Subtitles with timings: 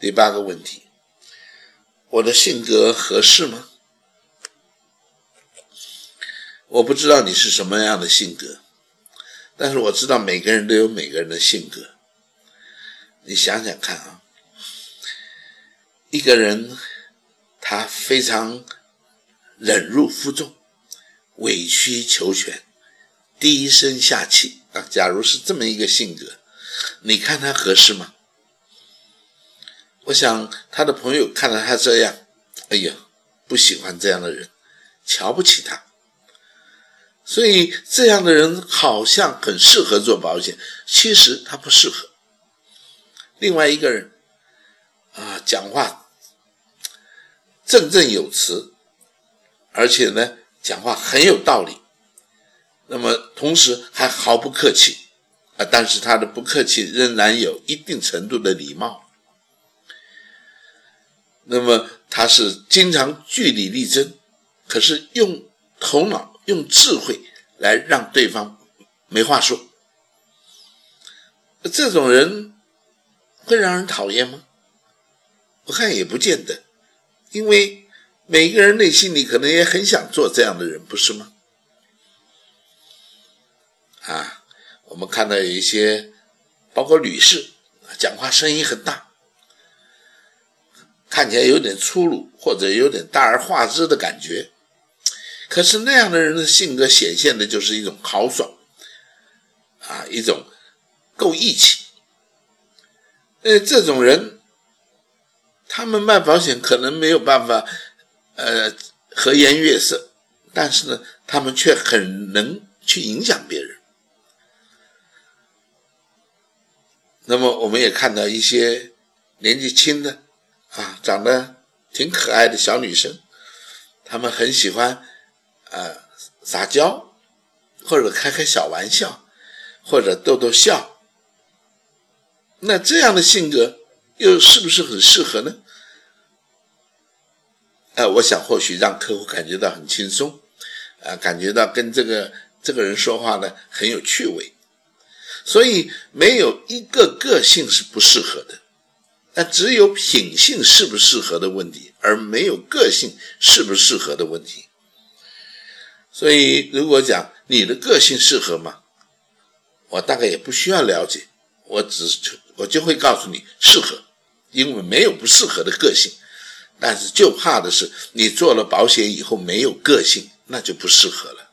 [0.00, 0.84] 第八个问题，
[2.08, 3.68] 我的性格合适吗？
[6.68, 8.60] 我不知道你是什么样的性格，
[9.58, 11.90] 但是我知道每个人都有每个人的性格。
[13.24, 14.22] 你想想看啊，
[16.08, 16.78] 一个人
[17.60, 18.64] 他非常
[19.58, 20.56] 忍辱负重、
[21.36, 22.62] 委曲求全、
[23.38, 26.38] 低声下气啊，假如是这么一个性格，
[27.02, 28.14] 你看他合适吗？
[30.10, 32.14] 我想他的朋友看到他这样，
[32.68, 32.92] 哎呀，
[33.46, 34.48] 不喜欢这样的人，
[35.04, 35.84] 瞧不起他。
[37.24, 42.08] 所以这样的人好像很适合做保险，其实他不适合。
[43.38, 44.10] 另外一个人
[45.14, 46.08] 啊，讲话
[47.64, 48.74] 振振有词，
[49.70, 51.80] 而且呢，讲话很有道理。
[52.88, 54.98] 那么同时还毫不客气
[55.56, 59.06] 啊，但是他的不客气仍然有一定程度的礼貌。
[61.52, 64.14] 那么他是经常据理力争，
[64.68, 65.42] 可是用
[65.80, 67.20] 头脑、用智慧
[67.58, 68.56] 来让对方
[69.08, 69.60] 没话说。
[71.64, 72.54] 这种人
[73.44, 74.44] 会让人讨厌吗？
[75.64, 76.62] 我看也不见得，
[77.32, 77.88] 因为
[78.26, 81.32] 每个人内心里可能也很想做这样的人，不是吗？
[84.02, 84.44] 啊，
[84.84, 86.12] 我们看到有一些，
[86.72, 87.50] 包括女士，
[87.98, 89.09] 讲话声音很大。
[91.10, 94.50] 看起来有点粗鲁，或者有点大而化之的感觉，
[95.48, 98.48] 可是那样的人的性格显现的就是一种豪爽，
[99.80, 100.46] 啊，一种
[101.16, 101.86] 够义气。
[103.42, 104.38] 呃，这种人，
[105.68, 107.66] 他们卖保险可能没有办法，
[108.36, 108.72] 呃，
[109.10, 110.10] 和颜悦色，
[110.54, 113.78] 但是呢，他们却很能去影响别人。
[117.24, 118.92] 那么，我们也看到一些
[119.38, 120.22] 年纪轻的。
[120.70, 121.56] 啊，长得
[121.92, 123.18] 挺可爱的小女生，
[124.04, 125.04] 她们很喜欢，
[125.70, 125.96] 呃，
[126.42, 127.12] 撒娇，
[127.84, 129.26] 或者开开小玩笑，
[129.82, 131.00] 或者逗逗笑。
[132.60, 133.78] 那这样的性格
[134.18, 135.56] 又是不是很适合呢？
[137.96, 140.40] 呃，我想或许让客户感觉到很轻松，
[141.02, 142.32] 啊，感觉到跟这个
[142.62, 144.54] 这个人说话呢很有趣味，
[145.44, 148.59] 所以没有一个个性是不适合的。
[149.44, 154.64] 只有品性适不适合的问题，而没有个性适不适合的问题。
[156.12, 158.78] 所以，如果讲你的个性适合吗？
[159.90, 161.28] 我大概也不需要了解，
[161.66, 162.04] 我只
[162.56, 164.02] 我就会告诉你适合，
[164.50, 166.12] 因为没有不适合的个性。
[166.78, 171.49] 但是就怕的是你做了保险以后没有个性，那就不适合了。